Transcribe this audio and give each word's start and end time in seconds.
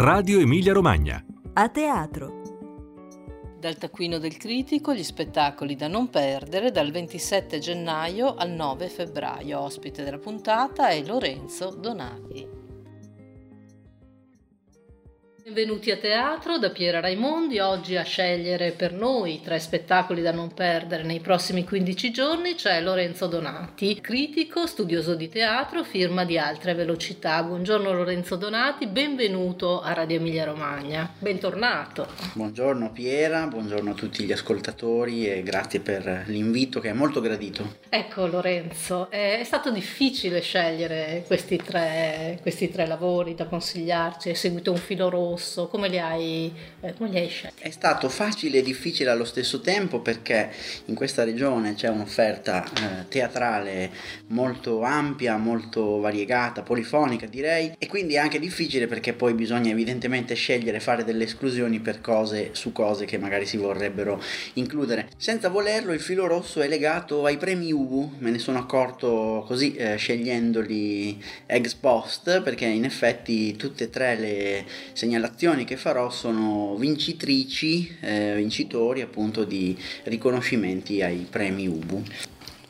Radio 0.00 0.38
Emilia 0.38 0.72
Romagna. 0.72 1.20
A 1.54 1.68
teatro. 1.70 3.56
Dal 3.58 3.76
taccuino 3.76 4.18
del 4.18 4.36
critico 4.36 4.94
gli 4.94 5.02
spettacoli 5.02 5.74
da 5.74 5.88
non 5.88 6.08
perdere 6.08 6.70
dal 6.70 6.92
27 6.92 7.58
gennaio 7.58 8.36
al 8.36 8.50
9 8.50 8.88
febbraio. 8.90 9.58
Ospite 9.58 10.04
della 10.04 10.18
puntata 10.18 10.86
è 10.90 11.02
Lorenzo 11.02 11.74
Donati. 11.74 12.47
Benvenuti 15.40 15.92
a 15.92 15.96
teatro 15.96 16.58
da 16.58 16.70
Piera 16.70 16.98
Raimondi, 16.98 17.60
oggi 17.60 17.96
a 17.96 18.02
scegliere 18.02 18.72
per 18.72 18.92
noi 18.92 19.40
tre 19.40 19.60
spettacoli 19.60 20.20
da 20.20 20.32
non 20.32 20.52
perdere 20.52 21.04
nei 21.04 21.20
prossimi 21.20 21.64
15 21.64 22.10
giorni 22.10 22.54
c'è 22.54 22.80
Lorenzo 22.82 23.28
Donati, 23.28 24.00
critico, 24.00 24.66
studioso 24.66 25.14
di 25.14 25.28
teatro, 25.28 25.84
firma 25.84 26.24
di 26.24 26.36
Altre 26.36 26.74
Velocità. 26.74 27.40
Buongiorno 27.44 27.92
Lorenzo 27.92 28.34
Donati, 28.34 28.88
benvenuto 28.88 29.80
a 29.80 29.92
Radio 29.92 30.16
Emilia 30.16 30.44
Romagna, 30.44 31.08
bentornato. 31.16 32.08
Buongiorno 32.34 32.90
Piera, 32.90 33.46
buongiorno 33.46 33.92
a 33.92 33.94
tutti 33.94 34.24
gli 34.24 34.32
ascoltatori 34.32 35.30
e 35.30 35.42
grazie 35.44 35.78
per 35.78 36.24
l'invito 36.26 36.80
che 36.80 36.90
è 36.90 36.92
molto 36.92 37.20
gradito. 37.20 37.76
Ecco 37.88 38.26
Lorenzo, 38.26 39.08
è 39.08 39.40
stato 39.44 39.70
difficile 39.70 40.40
scegliere 40.40 41.22
questi 41.26 41.56
tre, 41.56 42.38
questi 42.42 42.70
tre 42.70 42.86
lavori 42.86 43.34
da 43.36 43.46
consigliarci, 43.46 44.30
hai 44.30 44.34
seguito 44.34 44.72
un 44.72 44.78
filo 44.78 45.08
rosso 45.08 45.26
rosso? 45.28 45.68
Come 45.68 45.88
li 45.88 45.98
hai, 45.98 46.52
eh, 46.80 46.94
hai 46.98 47.28
scelti? 47.28 47.62
È 47.62 47.70
stato 47.70 48.08
facile 48.08 48.58
e 48.58 48.62
difficile 48.62 49.10
allo 49.10 49.24
stesso 49.24 49.60
tempo 49.60 50.00
perché 50.00 50.50
in 50.86 50.94
questa 50.94 51.24
regione 51.24 51.74
c'è 51.74 51.88
un'offerta 51.88 52.64
eh, 52.64 53.08
teatrale 53.08 53.90
molto 54.28 54.82
ampia, 54.82 55.36
molto 55.36 56.00
variegata, 56.00 56.62
polifonica 56.62 57.26
direi 57.26 57.72
e 57.78 57.86
quindi 57.86 58.14
è 58.14 58.18
anche 58.18 58.38
difficile 58.38 58.86
perché 58.86 59.12
poi 59.12 59.34
bisogna 59.34 59.70
evidentemente 59.70 60.34
scegliere, 60.34 60.80
fare 60.80 61.04
delle 61.04 61.24
esclusioni 61.24 61.80
per 61.80 62.00
cose 62.00 62.50
su 62.52 62.72
cose 62.72 63.04
che 63.04 63.18
magari 63.18 63.46
si 63.46 63.56
vorrebbero 63.56 64.20
includere. 64.54 65.08
Senza 65.16 65.48
volerlo 65.48 65.92
il 65.92 66.00
filo 66.00 66.26
rosso 66.26 66.60
è 66.60 66.68
legato 66.68 67.24
ai 67.24 67.36
premi 67.36 67.72
UBU, 67.72 68.16
me 68.18 68.30
ne 68.30 68.38
sono 68.38 68.58
accorto 68.58 69.44
così 69.46 69.74
eh, 69.74 69.96
scegliendoli 69.96 71.22
ex 71.46 71.74
post 71.74 72.42
perché 72.42 72.64
in 72.64 72.84
effetti 72.84 73.56
tutte 73.56 73.84
e 73.84 73.90
tre 73.90 74.16
le 74.16 74.64
segnalazioni 74.92 75.17
segnalazioni 75.18 75.64
che 75.64 75.76
farò 75.76 76.10
sono 76.10 76.76
vincitrici, 76.76 77.96
eh, 78.00 78.34
vincitori 78.36 79.00
appunto 79.00 79.44
di 79.44 79.76
riconoscimenti 80.04 81.02
ai 81.02 81.26
premi 81.28 81.66
UBU. 81.66 82.02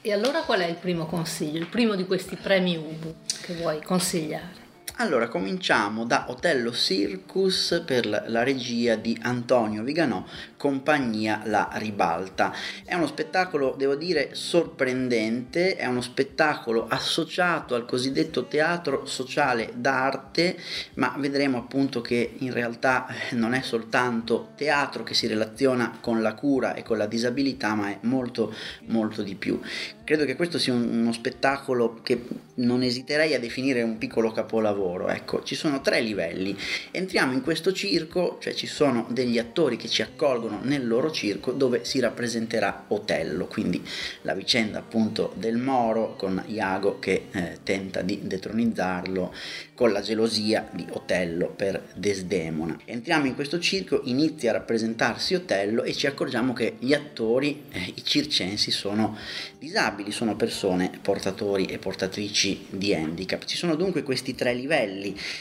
E 0.00 0.12
allora 0.12 0.40
qual 0.40 0.60
è 0.60 0.66
il 0.66 0.76
primo 0.76 1.04
consiglio, 1.04 1.58
il 1.58 1.66
primo 1.66 1.94
di 1.94 2.06
questi 2.06 2.36
premi 2.36 2.76
UBU 2.76 3.14
che 3.42 3.54
vuoi 3.54 3.82
consigliare? 3.82 4.57
Allora, 5.00 5.28
cominciamo 5.28 6.04
da 6.04 6.24
Otello 6.26 6.72
Circus 6.72 7.84
per 7.86 8.04
la 8.04 8.42
regia 8.42 8.96
di 8.96 9.16
Antonio 9.22 9.84
Viganò, 9.84 10.24
compagnia 10.56 11.42
La 11.44 11.70
Ribalta. 11.74 12.52
È 12.84 12.96
uno 12.96 13.06
spettacolo, 13.06 13.76
devo 13.78 13.94
dire, 13.94 14.30
sorprendente, 14.32 15.76
è 15.76 15.86
uno 15.86 16.00
spettacolo 16.00 16.88
associato 16.88 17.76
al 17.76 17.86
cosiddetto 17.86 18.46
teatro 18.46 19.06
sociale 19.06 19.70
d'arte, 19.76 20.58
ma 20.94 21.14
vedremo 21.16 21.58
appunto 21.58 22.00
che 22.00 22.34
in 22.38 22.52
realtà 22.52 23.06
eh, 23.06 23.36
non 23.36 23.54
è 23.54 23.62
soltanto 23.62 24.48
teatro 24.56 25.04
che 25.04 25.14
si 25.14 25.28
relaziona 25.28 25.98
con 26.00 26.22
la 26.22 26.34
cura 26.34 26.74
e 26.74 26.82
con 26.82 26.98
la 26.98 27.06
disabilità, 27.06 27.76
ma 27.76 27.90
è 27.90 27.98
molto 28.00 28.52
molto 28.86 29.22
di 29.22 29.36
più. 29.36 29.60
Credo 30.02 30.24
che 30.24 30.34
questo 30.34 30.58
sia 30.58 30.72
uno 30.72 31.12
spettacolo 31.12 32.00
che 32.02 32.24
non 32.54 32.82
esiterei 32.82 33.34
a 33.34 33.38
definire 33.38 33.82
un 33.82 33.96
piccolo 33.98 34.32
capolavoro. 34.32 34.87
Ecco, 34.88 35.42
ci 35.42 35.54
sono 35.54 35.80
tre 35.80 36.00
livelli. 36.00 36.56
Entriamo 36.90 37.32
in 37.32 37.42
questo 37.42 37.72
circo, 37.72 38.38
cioè 38.40 38.54
ci 38.54 38.66
sono 38.66 39.06
degli 39.10 39.38
attori 39.38 39.76
che 39.76 39.88
ci 39.88 40.02
accolgono 40.02 40.60
nel 40.62 40.86
loro 40.86 41.10
circo 41.10 41.52
dove 41.52 41.84
si 41.84 42.00
rappresenterà 42.00 42.84
Otello, 42.88 43.46
quindi 43.46 43.82
la 44.22 44.34
vicenda 44.34 44.78
appunto 44.78 45.32
del 45.36 45.56
Moro 45.56 46.14
con 46.16 46.42
Iago 46.46 46.98
che 46.98 47.26
eh, 47.30 47.58
tenta 47.62 48.02
di 48.02 48.20
detronizzarlo 48.22 49.34
con 49.74 49.92
la 49.92 50.00
gelosia 50.00 50.68
di 50.72 50.86
Otello 50.90 51.48
per 51.54 51.80
Desdemona. 51.94 52.78
Entriamo 52.84 53.26
in 53.26 53.34
questo 53.34 53.58
circo, 53.60 54.00
inizia 54.04 54.50
a 54.50 54.54
rappresentarsi 54.54 55.34
Otello 55.34 55.82
e 55.84 55.92
ci 55.94 56.06
accorgiamo 56.06 56.52
che 56.52 56.76
gli 56.78 56.94
attori, 56.94 57.64
eh, 57.70 57.92
i 57.94 58.04
circensi, 58.04 58.70
sono 58.70 59.16
disabili 59.58 60.12
sono 60.12 60.36
persone 60.36 60.90
portatori 61.02 61.66
e 61.66 61.78
portatrici 61.78 62.66
di 62.70 62.94
handicap. 62.94 63.44
Ci 63.44 63.56
sono 63.56 63.74
dunque 63.74 64.02
questi 64.02 64.34
tre 64.34 64.54
livelli, 64.54 64.76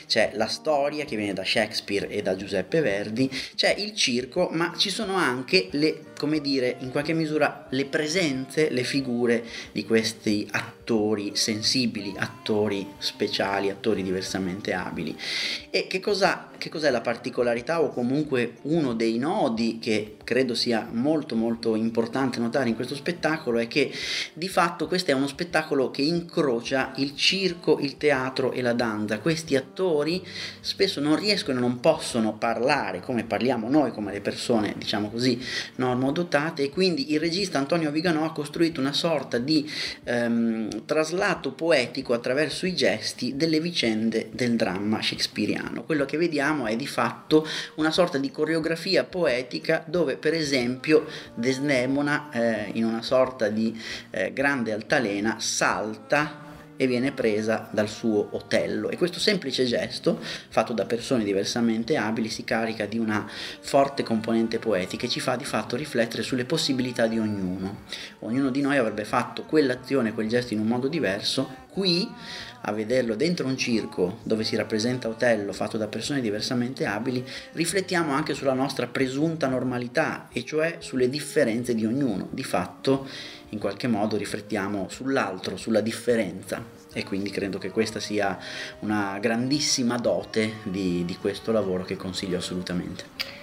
c'è 0.08 0.32
la 0.34 0.48
storia 0.48 1.06
che 1.06 1.16
viene 1.16 1.34
da 1.34 1.44
Shakespeare 1.44 2.08
e 2.08 2.22
da 2.22 2.36
Giuseppe 2.36 2.82
Verdi, 2.82 3.30
c'è 3.56 3.74
il 3.78 3.94
circo, 3.94 4.50
ma 4.52 4.74
ci 4.78 4.90
sono 4.90 5.16
anche 5.16 5.68
le, 5.72 6.06
come 6.18 6.42
dire, 6.42 6.78
in 6.80 6.92
qualche 6.92 7.14
misura 7.14 7.68
le 7.70 7.86
presenze, 7.86 8.70
le 8.70 8.84
figure 8.84 9.44
di 9.72 9.86
questi 9.86 10.48
attori 10.52 10.77
sensibili, 11.34 12.14
attori 12.18 12.88
speciali, 12.98 13.70
attori 13.70 14.04
diversamente 14.04 14.74
abili. 14.74 15.18
E 15.70 15.88
che, 15.88 16.00
cosa, 16.00 16.50
che 16.58 16.70
cos'è 16.70 16.90
la 16.90 17.02
particolarità 17.02 17.82
o 17.82 17.90
comunque 17.90 18.54
uno 18.64 18.94
dei 18.94 19.18
nodi 19.18 19.80
che 19.80 20.16
credo 20.24 20.56
sia 20.56 20.88
molto 20.92 21.36
molto 21.36 21.76
importante 21.76 22.40
notare 22.40 22.70
in 22.70 22.76
questo 22.76 22.96
spettacolo 22.96 23.60
è 23.60 23.68
che 23.68 23.92
di 24.34 24.48
fatto 24.48 24.88
questo 24.88 25.12
è 25.12 25.14
uno 25.14 25.28
spettacolo 25.28 25.92
che 25.92 26.02
incrocia 26.02 26.94
il 26.98 27.16
circo, 27.16 27.80
il 27.80 27.98
teatro 27.98 28.52
e 28.52 28.62
la 28.62 28.74
danza. 28.74 29.20
Questi 29.20 29.56
attori 29.56 30.26
spesso 30.62 31.02
non 31.02 31.18
riescono 31.18 31.60
non 31.60 31.80
possono 31.80 32.38
parlare 32.38 33.02
come 33.02 33.24
parliamo 33.24 33.70
noi, 33.70 33.92
come 33.92 34.12
le 34.14 34.22
persone, 34.22 34.74
diciamo 34.78 35.10
così, 35.10 35.40
normodotate 35.76 36.64
e 36.64 36.70
quindi 36.70 37.12
il 37.12 37.20
regista 37.20 37.58
Antonio 37.58 37.92
Viganò 37.92 38.24
ha 38.24 38.32
costruito 38.32 38.80
una 38.80 38.94
sorta 38.94 39.38
di 39.38 39.70
ehm, 40.04 40.77
traslato 40.86 41.52
poetico 41.52 42.14
attraverso 42.14 42.66
i 42.66 42.76
gesti 42.76 43.36
delle 43.36 43.60
vicende 43.60 44.30
del 44.32 44.56
dramma 44.56 45.02
shakespeariano. 45.02 45.84
Quello 45.84 46.06
che 46.06 46.18
vediamo 46.18 46.68
è 46.68 46.76
di 46.76 46.88
fatto 46.88 47.46
una 47.76 47.92
sorta 47.92 48.18
di 48.18 48.32
coreografia 48.32 49.04
poetica 49.04 49.84
dove 49.86 50.18
per 50.18 50.34
esempio 50.34 51.06
Desdemona 51.36 52.30
eh, 52.32 52.72
in 52.74 52.86
una 52.86 53.02
sorta 53.02 53.50
di 53.50 53.80
eh, 54.12 54.32
grande 54.34 54.72
altalena 54.72 55.40
salta 55.40 56.46
e 56.78 56.88
viene 56.88 57.12
presa 57.12 57.68
dal 57.72 57.90
suo 57.90 58.30
Otello 58.32 58.90
e 58.90 58.98
questo 58.98 59.20
semplice 59.20 59.66
gesto 59.66 60.20
fatto 60.22 60.74
da 60.74 60.86
persone 60.86 61.24
diversamente 61.24 61.98
abili 61.98 62.30
si 62.30 62.44
carica 62.44 62.86
di 62.86 62.98
una 62.98 63.28
forte 63.60 64.04
componente 64.04 64.60
poetica 64.60 65.06
e 65.06 65.10
ci 65.10 65.20
fa 65.20 65.36
di 65.36 65.46
fatto 65.46 65.76
riflettere 65.76 66.24
sulle 66.24 66.46
possibilità 66.46 67.08
di 67.08 67.20
ognuno. 67.20 67.84
Ognuno 68.20 68.50
di 68.50 68.62
noi 68.62 68.78
avrebbe 68.78 69.04
fatto 69.04 69.44
quell'azione, 69.44 70.14
quel 70.14 70.30
gesto 70.30 70.54
in 70.54 70.60
un 70.60 70.68
modo 70.68 70.88
diverso, 70.88 71.66
qui 71.78 72.12
a 72.62 72.72
vederlo 72.72 73.16
dentro 73.16 73.46
un 73.46 73.56
circo 73.56 74.18
dove 74.24 74.44
si 74.44 74.56
rappresenta 74.56 75.08
Otello 75.08 75.54
fatto 75.54 75.78
da 75.78 75.86
persone 75.86 76.22
diversamente 76.22 76.86
abili, 76.86 77.24
riflettiamo 77.52 78.14
anche 78.14 78.34
sulla 78.34 78.54
nostra 78.54 78.88
presunta 78.88 79.48
normalità 79.48 80.28
e 80.32 80.44
cioè 80.44 80.78
sulle 80.80 81.08
differenze 81.08 81.76
di 81.76 81.86
ognuno. 81.86 82.30
Di 82.32 82.44
fatto 82.44 83.08
in 83.50 83.60
qualche 83.60 83.88
modo 83.88 84.18
riflettiamo 84.18 84.88
sull'altro, 84.90 85.56
sulla 85.56 85.82
differenza 85.82 86.66
e 86.94 87.04
quindi 87.04 87.30
credo 87.30 87.60
che 87.60 87.70
questa 87.70 88.00
sia 88.00 88.40
una 88.80 89.20
grandissima 89.20 89.98
dote 89.98 90.54
di, 90.64 91.06
di 91.06 91.16
questo 91.18 91.52
lavoro 91.52 91.86
che 91.86 91.96
consiglio 91.96 92.40
assolutamente. 92.40 93.37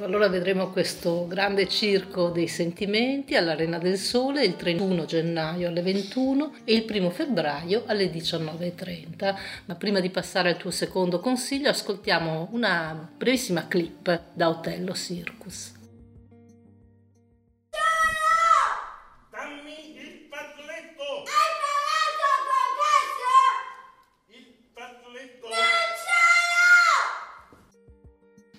Allora 0.00 0.28
vedremo 0.28 0.70
questo 0.70 1.26
grande 1.26 1.66
circo 1.66 2.28
dei 2.28 2.48
sentimenti 2.48 3.34
all'Arena 3.34 3.78
del 3.78 3.96
Sole 3.96 4.44
il 4.44 4.56
31 4.56 5.06
gennaio 5.06 5.68
alle 5.68 5.80
21 5.80 6.52
e 6.64 6.74
il 6.74 6.84
1 6.86 7.08
febbraio 7.10 7.84
alle 7.86 8.10
19.30. 8.10 9.34
Ma 9.64 9.74
prima 9.76 10.00
di 10.00 10.10
passare 10.10 10.50
al 10.50 10.56
tuo 10.58 10.70
secondo 10.70 11.18
consiglio 11.20 11.70
ascoltiamo 11.70 12.48
una 12.52 13.08
brevissima 13.16 13.66
clip 13.68 14.22
da 14.34 14.50
Otello 14.50 14.92
Circus. 14.92 15.78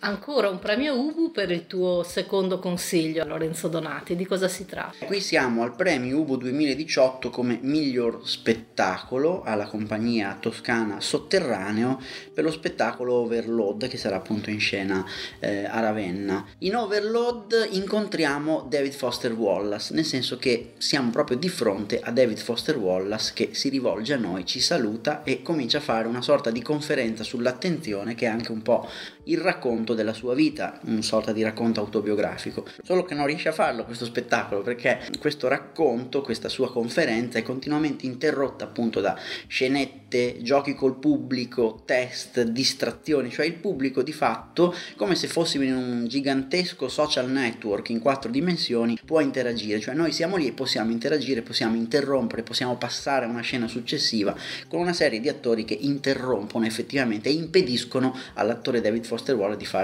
Ancora 0.03 0.49
un 0.49 0.57
premio 0.57 0.99
Ubu 0.99 1.29
per 1.29 1.51
il 1.51 1.67
tuo 1.67 2.01
secondo 2.01 2.57
consiglio, 2.57 3.23
Lorenzo 3.23 3.67
Donati. 3.67 4.15
Di 4.15 4.25
cosa 4.25 4.47
si 4.47 4.65
tratta? 4.65 5.05
Qui 5.05 5.21
siamo 5.21 5.61
al 5.61 5.75
premio 5.75 6.17
Ubu 6.21 6.37
2018 6.37 7.29
come 7.29 7.59
miglior 7.61 8.27
spettacolo 8.27 9.43
alla 9.43 9.67
compagnia 9.67 10.35
toscana 10.39 10.99
Sotterraneo 10.99 12.01
per 12.33 12.43
lo 12.43 12.49
spettacolo 12.49 13.13
Overload 13.13 13.87
che 13.87 13.97
sarà 13.97 14.15
appunto 14.15 14.49
in 14.49 14.59
scena 14.59 15.05
eh, 15.37 15.65
a 15.65 15.79
Ravenna. 15.81 16.47
In 16.59 16.77
Overload 16.77 17.67
incontriamo 17.69 18.65
David 18.67 18.93
Foster 18.93 19.33
Wallace, 19.33 19.93
nel 19.93 20.05
senso 20.05 20.37
che 20.37 20.73
siamo 20.79 21.11
proprio 21.11 21.37
di 21.37 21.49
fronte 21.49 21.99
a 21.99 22.09
David 22.09 22.39
Foster 22.39 22.75
Wallace 22.75 23.33
che 23.35 23.49
si 23.51 23.69
rivolge 23.69 24.13
a 24.13 24.17
noi, 24.17 24.47
ci 24.47 24.61
saluta 24.61 25.21
e 25.21 25.43
comincia 25.43 25.77
a 25.77 25.81
fare 25.81 26.07
una 26.07 26.23
sorta 26.23 26.49
di 26.49 26.63
conferenza 26.63 27.23
sull'attenzione 27.23 28.15
che 28.15 28.25
è 28.25 28.29
anche 28.29 28.51
un 28.51 28.63
po' 28.63 28.89
il 29.25 29.37
racconto 29.37 29.90
della 29.93 30.13
sua 30.13 30.33
vita, 30.33 30.79
una 30.85 31.01
sorta 31.01 31.31
di 31.31 31.43
racconto 31.43 31.79
autobiografico. 31.79 32.65
Solo 32.83 33.03
che 33.03 33.13
non 33.13 33.25
riesce 33.25 33.49
a 33.49 33.53
farlo 33.53 33.85
questo 33.85 34.05
spettacolo 34.05 34.61
perché 34.61 34.99
questo 35.19 35.47
racconto, 35.47 36.21
questa 36.21 36.49
sua 36.49 36.71
conferenza 36.71 37.39
è 37.39 37.43
continuamente 37.43 38.05
interrotta 38.05 38.65
appunto 38.65 39.01
da 39.01 39.17
scenette, 39.47 40.39
giochi 40.41 40.73
col 40.73 40.97
pubblico, 40.97 41.81
test, 41.85 42.41
distrazioni, 42.43 43.29
cioè 43.29 43.45
il 43.45 43.53
pubblico 43.53 44.03
di 44.03 44.13
fatto, 44.13 44.75
come 44.95 45.15
se 45.15 45.27
fossimo 45.27 45.63
in 45.63 45.75
un 45.75 46.07
gigantesco 46.07 46.87
social 46.87 47.29
network 47.29 47.89
in 47.89 47.99
quattro 47.99 48.29
dimensioni, 48.29 48.99
può 49.05 49.19
interagire, 49.19 49.79
cioè 49.79 49.95
noi 49.95 50.11
siamo 50.11 50.35
lì 50.35 50.47
e 50.47 50.51
possiamo 50.53 50.91
interagire, 50.91 51.41
possiamo 51.41 51.75
interrompere, 51.75 52.43
possiamo 52.43 52.75
passare 52.77 53.25
a 53.25 53.29
una 53.29 53.41
scena 53.41 53.67
successiva 53.67 54.35
con 54.67 54.79
una 54.79 54.93
serie 54.93 55.19
di 55.19 55.29
attori 55.29 55.65
che 55.65 55.77
interrompono 55.79 56.65
effettivamente 56.65 57.29
e 57.29 57.33
impediscono 57.33 58.15
all'attore 58.35 58.81
David 58.81 59.05
Foster 59.05 59.35
Wallace 59.35 59.57
di 59.57 59.65
fare 59.65 59.80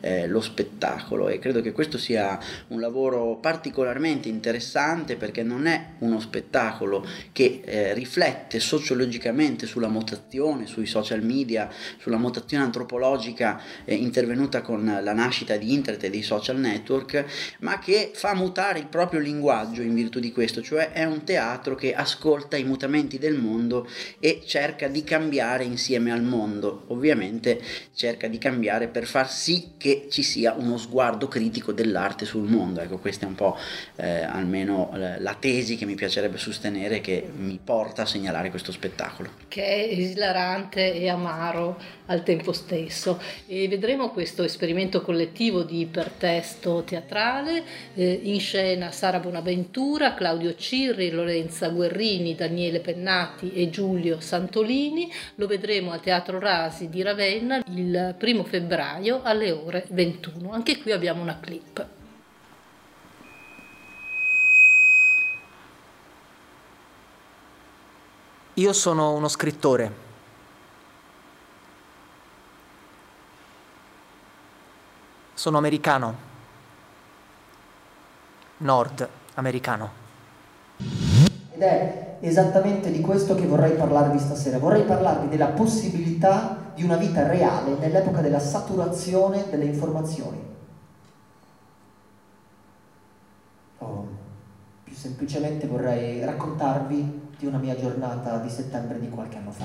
eh, 0.00 0.26
lo 0.26 0.40
spettacolo. 0.40 1.28
E 1.28 1.38
credo 1.38 1.60
che 1.60 1.72
questo 1.72 1.98
sia 1.98 2.38
un 2.68 2.80
lavoro 2.80 3.36
particolarmente 3.36 4.28
interessante 4.28 5.16
perché 5.16 5.42
non 5.42 5.66
è 5.66 5.94
uno 5.98 6.20
spettacolo 6.20 7.04
che 7.32 7.62
eh, 7.64 7.94
riflette 7.94 8.60
sociologicamente 8.60 9.66
sulla 9.66 9.88
mutazione 9.88 10.66
sui 10.66 10.86
social 10.86 11.22
media, 11.22 11.70
sulla 11.98 12.18
mutazione 12.18 12.64
antropologica 12.64 13.60
eh, 13.84 13.94
intervenuta 13.94 14.62
con 14.62 14.84
la 14.84 15.12
nascita 15.12 15.56
di 15.56 15.72
internet 15.72 16.04
e 16.04 16.10
dei 16.10 16.22
social 16.22 16.58
network, 16.58 17.24
ma 17.60 17.78
che 17.78 18.10
fa 18.14 18.34
mutare 18.34 18.78
il 18.78 18.86
proprio 18.86 19.20
linguaggio 19.20 19.82
in 19.82 19.94
virtù 19.94 20.20
di 20.20 20.32
questo, 20.32 20.62
cioè 20.62 20.92
è 20.92 21.04
un 21.04 21.24
teatro 21.24 21.74
che 21.74 21.94
ascolta 21.94 22.56
i 22.56 22.64
mutamenti 22.64 23.18
del 23.18 23.34
mondo 23.34 23.88
e 24.18 24.42
cerca 24.44 24.88
di 24.88 25.04
cambiare 25.04 25.64
insieme 25.64 26.12
al 26.12 26.22
mondo, 26.22 26.84
ovviamente 26.88 27.60
cerca 27.94 28.28
di 28.28 28.38
cambiare 28.38 28.88
per 28.88 29.06
far 29.06 29.30
sì 29.36 29.72
che 29.76 30.08
ci 30.10 30.22
sia 30.22 30.54
uno 30.54 30.78
sguardo 30.78 31.28
critico 31.28 31.72
dell'arte 31.72 32.24
sul 32.24 32.48
mondo. 32.48 32.80
Ecco, 32.80 32.98
questa 32.98 33.26
è 33.26 33.28
un 33.28 33.34
po' 33.34 33.56
eh, 33.96 34.22
almeno 34.22 34.90
eh, 34.94 35.20
la 35.20 35.36
tesi 35.38 35.76
che 35.76 35.84
mi 35.84 35.94
piacerebbe 35.94 36.38
sostenere 36.38 37.00
che 37.02 37.28
mi 37.36 37.60
porta 37.62 38.02
a 38.02 38.06
segnalare 38.06 38.48
questo 38.48 38.72
spettacolo. 38.72 39.30
Che 39.46 39.62
è 39.62 39.92
esilarante 39.92 40.94
e 40.94 41.08
amaro 41.08 41.78
al 42.06 42.22
tempo 42.22 42.52
stesso. 42.52 43.20
E 43.46 43.68
vedremo 43.68 44.10
questo 44.10 44.42
esperimento 44.42 45.02
collettivo 45.02 45.62
di 45.62 45.80
ipertesto 45.80 46.82
teatrale, 46.84 47.62
eh, 47.94 48.20
in 48.22 48.40
scena 48.40 48.90
Sara 48.90 49.18
Bonaventura, 49.18 50.14
Claudio 50.14 50.54
Cirri, 50.54 51.10
Lorenza 51.10 51.68
Guerrini, 51.68 52.34
Daniele 52.34 52.80
Pennati 52.80 53.52
e 53.52 53.68
Giulio 53.68 54.18
Santolini. 54.20 55.12
Lo 55.34 55.46
vedremo 55.46 55.92
al 55.92 56.00
Teatro 56.00 56.38
Rasi 56.38 56.88
di 56.88 57.02
Ravenna 57.02 57.62
il 57.66 58.14
primo 58.16 58.44
febbraio 58.44 59.24
alle 59.28 59.50
ore 59.50 59.86
21. 59.90 60.52
Anche 60.52 60.80
qui 60.80 60.92
abbiamo 60.92 61.20
una 61.20 61.38
clip. 61.40 61.86
Io 68.54 68.72
sono 68.72 69.12
uno 69.12 69.28
scrittore. 69.28 70.04
Sono 75.34 75.58
americano. 75.58 76.34
Nord 78.58 79.08
americano. 79.34 80.04
Ed 80.78 81.60
è 81.60 82.16
esattamente 82.20 82.90
di 82.90 83.00
questo 83.00 83.34
che 83.34 83.46
vorrei 83.46 83.76
parlarvi 83.76 84.18
stasera. 84.18 84.58
Vorrei 84.58 84.84
parlarvi 84.84 85.28
della 85.28 85.48
possibilità 85.48 86.55
di 86.76 86.84
una 86.84 86.96
vita 86.96 87.26
reale 87.26 87.74
nell'epoca 87.78 88.20
della 88.20 88.38
saturazione 88.38 89.48
delle 89.48 89.64
informazioni. 89.64 90.38
O 93.78 94.08
più 94.84 94.94
semplicemente 94.94 95.66
vorrei 95.66 96.22
raccontarvi 96.22 97.32
di 97.38 97.46
una 97.46 97.56
mia 97.56 97.74
giornata 97.76 98.36
di 98.36 98.50
settembre 98.50 99.00
di 99.00 99.08
qualche 99.08 99.38
anno 99.38 99.50
fa. 99.50 99.64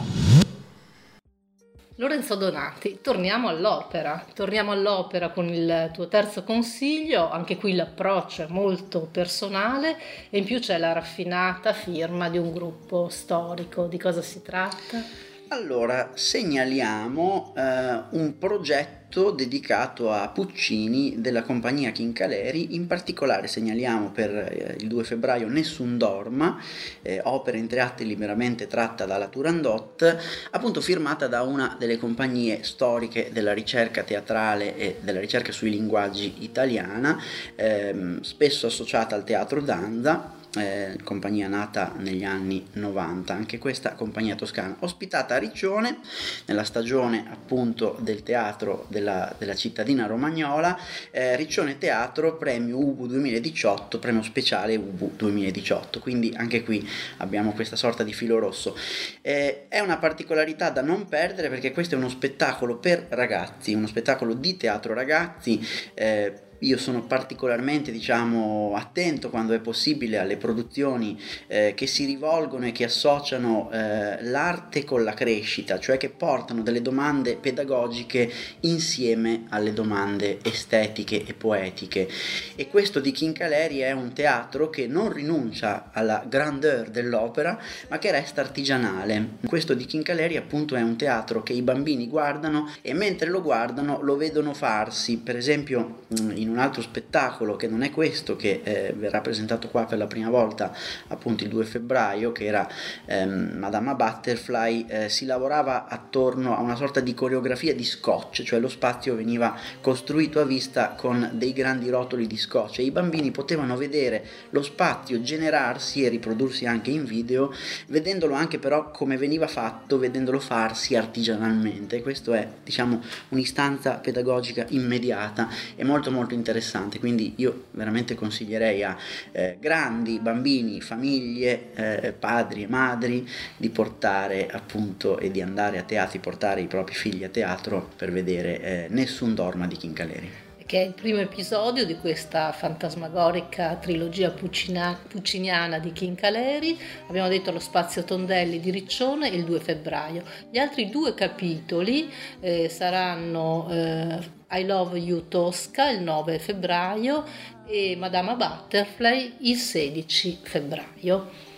Lorenzo 1.96 2.36
Donati, 2.36 3.00
torniamo 3.02 3.50
all'opera, 3.50 4.25
torniamo 4.34 4.72
all'opera 4.72 5.30
con 5.30 5.50
il 5.50 5.92
tuo 5.94 6.07
terzo 6.07 6.44
consiglio, 6.44 7.30
anche 7.30 7.57
qui 7.57 7.75
l'approccio 7.75 8.44
è 8.44 8.48
molto 8.48 9.02
personale 9.12 9.98
e 10.30 10.40
in 10.40 10.46
più 10.46 10.60
c'è 10.60 10.78
la 10.78 10.94
raffinata 10.94 11.74
firma 11.74 12.30
di 12.30 12.38
un 12.38 12.54
gruppo 12.54 13.10
storico. 13.10 13.86
Di 13.88 14.00
cosa 14.00 14.22
si 14.22 14.42
tratta? 14.42 15.31
Allora, 15.53 16.12
segnaliamo 16.13 17.53
eh, 17.57 18.03
un 18.12 18.38
progetto 18.38 19.31
dedicato 19.31 20.09
a 20.09 20.30
Puccini 20.30 21.15
della 21.19 21.42
compagnia 21.42 21.92
Chincaleri, 21.92 22.74
in 22.74 22.88
particolare 22.88 23.48
segnaliamo 23.48 24.12
per 24.12 24.30
eh, 24.33 24.77
il 24.80 24.88
2 24.88 25.03
febbraio 25.03 25.50
Nessun 25.50 25.98
Dorma, 25.98 26.57
eh, 27.01 27.19
opera 27.25 27.57
in 27.57 27.68
tre 27.68 27.81
atti 27.81 28.06
liberamente 28.06 28.68
tratta 28.68 29.06
dalla 29.06 29.27
Turandot, 29.27 30.19
appunto 30.51 30.80
firmata 30.80 31.27
da 31.27 31.42
una 31.42 31.75
delle 31.77 31.97
compagnie 31.97 32.63
storiche 32.63 33.31
della 33.33 33.51
ricerca 33.51 34.04
teatrale 34.04 34.77
e 34.77 35.00
della 35.01 35.19
ricerca 35.19 35.51
sui 35.51 35.69
linguaggi 35.69 36.45
italiana, 36.45 37.21
ehm, 37.56 38.21
spesso 38.21 38.68
associata 38.68 39.15
al 39.15 39.25
teatro 39.25 39.59
Danza 39.59 40.39
eh, 40.57 40.98
compagnia 41.03 41.48
nata 41.48 41.94
negli 41.98 42.24
anni 42.24 42.65
90, 42.74 43.33
anche 43.33 43.57
questa 43.57 43.94
compagnia 43.94 44.36
toscana, 44.36 44.75
ospitata 44.80 45.36
a 45.36 45.38
Riccione 45.38 46.00
nella 46.45 46.63
stagione 46.63 47.25
appunto 47.31 47.98
del 48.00 48.24
teatro 48.24 48.86
della, 48.89 49.33
della 49.38 49.56
cittadina 49.56 50.06
romagnola, 50.07 50.77
eh, 51.12 51.36
Riccione 51.36 51.77
Teatro 51.77 52.38
premio 52.38 52.77
UBU 52.77 53.07
2018, 53.07 54.00
premio 54.00 54.24
speciale 54.24 54.75
UBU 54.75 55.13
2018, 55.15 56.00
quindi 56.00 56.33
anche 56.36 56.63
qui 56.63 56.88
abbiamo 57.18 57.54
questa 57.54 57.75
sorta 57.75 58.04
di 58.04 58.13
filo 58.13 58.39
rosso. 58.39 58.75
Eh, 59.21 59.68
è 59.68 59.80
una 59.80 59.97
particolarità 59.97 60.69
da 60.69 60.81
non 60.81 61.07
perdere 61.07 61.50
perché 61.50 61.71
questo 61.71 61.95
è 61.95 61.97
uno 61.97 62.09
spettacolo 62.09 62.77
per 62.77 63.07
ragazzi, 63.09 63.74
uno 63.74 63.88
spettacolo 63.88 64.33
di 64.33 64.57
teatro 64.57 64.94
ragazzi 64.94 65.65
eh, 65.94 66.50
io 66.62 66.78
sono 66.78 67.04
particolarmente 67.04 67.92
diciamo, 67.92 68.74
attento 68.75 69.30
quando 69.30 69.54
è 69.54 69.60
possibile 69.60 70.18
alle 70.18 70.38
produzioni 70.38 71.19
eh, 71.48 71.74
che 71.75 71.88
si 71.88 72.06
rivolgono 72.06 72.68
e 72.68 72.72
che 72.72 72.84
associano 72.84 73.69
eh, 73.72 74.24
l'arte 74.24 74.84
con 74.84 75.04
la 75.04 75.13
crescita, 75.13 75.80
cioè 75.80 75.98
che 75.98 76.10
portano 76.10 76.62
delle 76.62 76.81
domande 76.81 77.35
pedagogiche 77.35 78.31
insieme 78.62 79.45
alle 79.50 79.74
domande 79.74 80.40
estetiche 80.44 81.26
e 81.26 81.33
poetiche. 81.33 82.07
E 82.56 82.68
questo 82.68 83.00
di 83.00 83.12
Caleri 83.12 83.80
è 83.80 83.92
un 83.92 84.14
teatro 84.14 84.69
che 84.69 84.88
non 84.88 85.12
rinuncia 85.12 85.90
alla 85.92 86.24
grandeur 86.28 86.90
dell'opera, 86.90 87.59
ma 87.90 87.97
che 87.97 88.12
resta 88.12 88.42
artigianale. 88.42 89.38
Questo 89.45 89.74
di 89.74 89.85
Caleri 90.02 90.38
appunto 90.38 90.76
è 90.76 90.81
un 90.81 90.95
teatro 90.95 91.44
che 91.44 91.54
i 91.54 91.62
bambini 91.62 92.07
guardano 92.07 92.71
e 92.81 92.94
mentre 92.94 93.30
lo 93.30 93.42
guardano 93.42 94.00
lo 94.02 94.16
vedono 94.16 94.54
farsi, 94.54 95.18
per 95.18 95.35
esempio 95.35 96.04
in 96.33 96.51
un 96.52 96.60
altro 96.60 96.81
spettacolo 96.81 97.56
che 97.56 97.68
non 97.68 97.81
è 97.81 97.92
questo 97.92 98.36
che 98.36 98.62
eh, 98.64 98.94
verrà 98.96 99.22
presentato 99.22 99.70
qua 99.70 99.86
per 99.86 99.98
la 99.98 100.08
prima 100.08 100.30
volta 100.30 100.76
appunto 101.08 101.44
il 101.44 101.50
2 101.50 101.66
febbraio 101.66 102.31
che 102.31 102.46
era 102.46 102.68
ehm, 103.06 103.58
Madama 103.58 103.96
Butterfly 103.96 104.86
eh, 104.88 105.10
si 105.10 105.26
lavorava 105.26 105.88
attorno 105.88 106.56
a 106.56 106.62
una 106.62 106.76
sorta 106.76 107.00
di 107.00 107.14
coreografia 107.14 107.74
di 107.74 107.84
scotch 107.84 108.44
cioè 108.44 108.60
lo 108.60 108.70
spazio 108.70 109.16
veniva 109.16 109.58
costruito 109.81 110.40
a 110.40 110.46
vista 110.46 110.90
con 110.90 111.30
dei 111.34 111.54
grandi 111.54 111.90
rotoli 111.90 112.28
di 112.28 112.38
scotch. 112.38 112.80
E 112.80 112.84
i 112.84 112.92
bambini 112.92 113.31
potevano 113.31 113.76
vedere 113.78 114.24
lo 114.50 114.62
spazio 114.62 115.22
generarsi 115.22 116.04
e 116.04 116.10
riprodursi 116.10 116.66
anche 116.66 116.92
in 116.92 117.06
video 117.06 117.54
vedendolo 117.88 118.34
anche 118.34 118.60
però 118.60 118.92
come 118.92 119.18
veniva 119.18 119.48
fatto 119.48 119.98
vedendolo 119.98 120.40
farsi 120.40 120.96
artigianalmente. 120.96 122.02
Questo 122.02 122.34
è 122.34 122.48
diciamo 122.64 123.02
un'istanza 123.30 123.94
pedagogica 123.96 124.66
immediata 124.70 125.50
e 125.76 125.84
molto 125.84 126.12
molto 126.12 126.34
interessante 126.34 126.41
interessante, 126.42 127.00
quindi 127.00 127.33
io 127.38 127.66
veramente 127.71 128.16
consiglierei 128.16 128.83
a 128.83 128.98
eh, 129.31 129.57
grandi, 129.60 130.19
bambini, 130.19 130.81
famiglie, 130.81 131.74
eh, 131.74 132.12
padri 132.12 132.64
e 132.64 132.68
madri 132.68 133.28
di 133.56 133.69
portare 133.69 134.48
appunto 134.50 135.19
e 135.19 135.31
di 135.31 135.42
andare 135.42 135.78
a 135.78 135.83
teatro, 135.83 136.19
portare 136.19 136.62
i 136.62 136.68
propri 136.68 136.95
figli 136.95 137.24
a 137.24 137.30
teatro 137.30 137.90
per 137.95 138.12
vedere 138.12 138.62
eh, 138.62 138.88
Nessun 138.90 139.36
Dorma 139.36 139.68
di 139.68 139.78
Chincaleri 139.78 140.50
che 140.71 140.81
è 140.81 140.85
il 140.85 140.94
primo 140.94 141.19
episodio 141.19 141.85
di 141.85 141.97
questa 141.97 142.54
fantasmagorica 142.54 143.75
trilogia 143.75 144.30
puccina, 144.30 144.97
pucciniana 145.06 145.80
di 145.80 145.92
King 145.92 146.16
Caleri. 146.16 146.80
Abbiamo 147.09 147.28
detto 147.28 147.49
allo 147.49 147.59
Spazio 147.59 148.06
Tondelli 148.06 148.61
di 148.61 148.71
Riccione 148.71 149.28
il 149.28 149.44
2 149.44 149.59
febbraio. 149.59 150.23
Gli 150.49 150.57
altri 150.57 150.90
due 150.90 151.13
capitoli 151.13 152.09
eh, 152.40 152.69
saranno 152.69 153.68
eh, 153.69 154.19
I 154.51 154.63
Love 154.66 154.97
You 154.97 155.28
Tosca 155.28 155.90
il 155.90 156.04
9 156.04 156.40
febbraio 156.40 157.25
e 157.68 157.97
Madama 157.97 158.35
Butterfly 158.35 159.40
il 159.40 159.57
16 159.57 160.40
febbraio. 160.42 161.51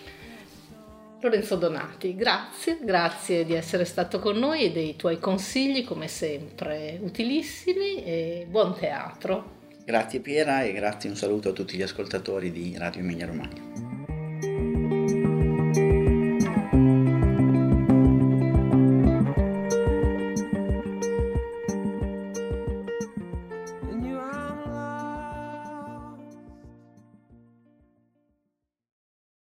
Lorenzo 1.24 1.56
Donati, 1.56 2.14
grazie, 2.14 2.80
grazie 2.82 3.46
di 3.46 3.54
essere 3.54 3.86
stato 3.86 4.18
con 4.18 4.36
noi 4.36 4.64
e 4.64 4.72
dei 4.72 4.94
tuoi 4.94 5.18
consigli 5.18 5.82
come 5.82 6.06
sempre 6.06 6.98
utilissimi 7.00 8.04
e 8.04 8.46
buon 8.46 8.76
teatro. 8.78 9.62
Grazie 9.86 10.20
Piera 10.20 10.64
e 10.64 10.74
grazie 10.74 11.08
un 11.08 11.16
saluto 11.16 11.48
a 11.48 11.52
tutti 11.52 11.78
gli 11.78 11.82
ascoltatori 11.82 12.52
di 12.52 12.76
Radio 12.76 13.00
Emilia 13.00 13.24
Romagna. 13.24 13.73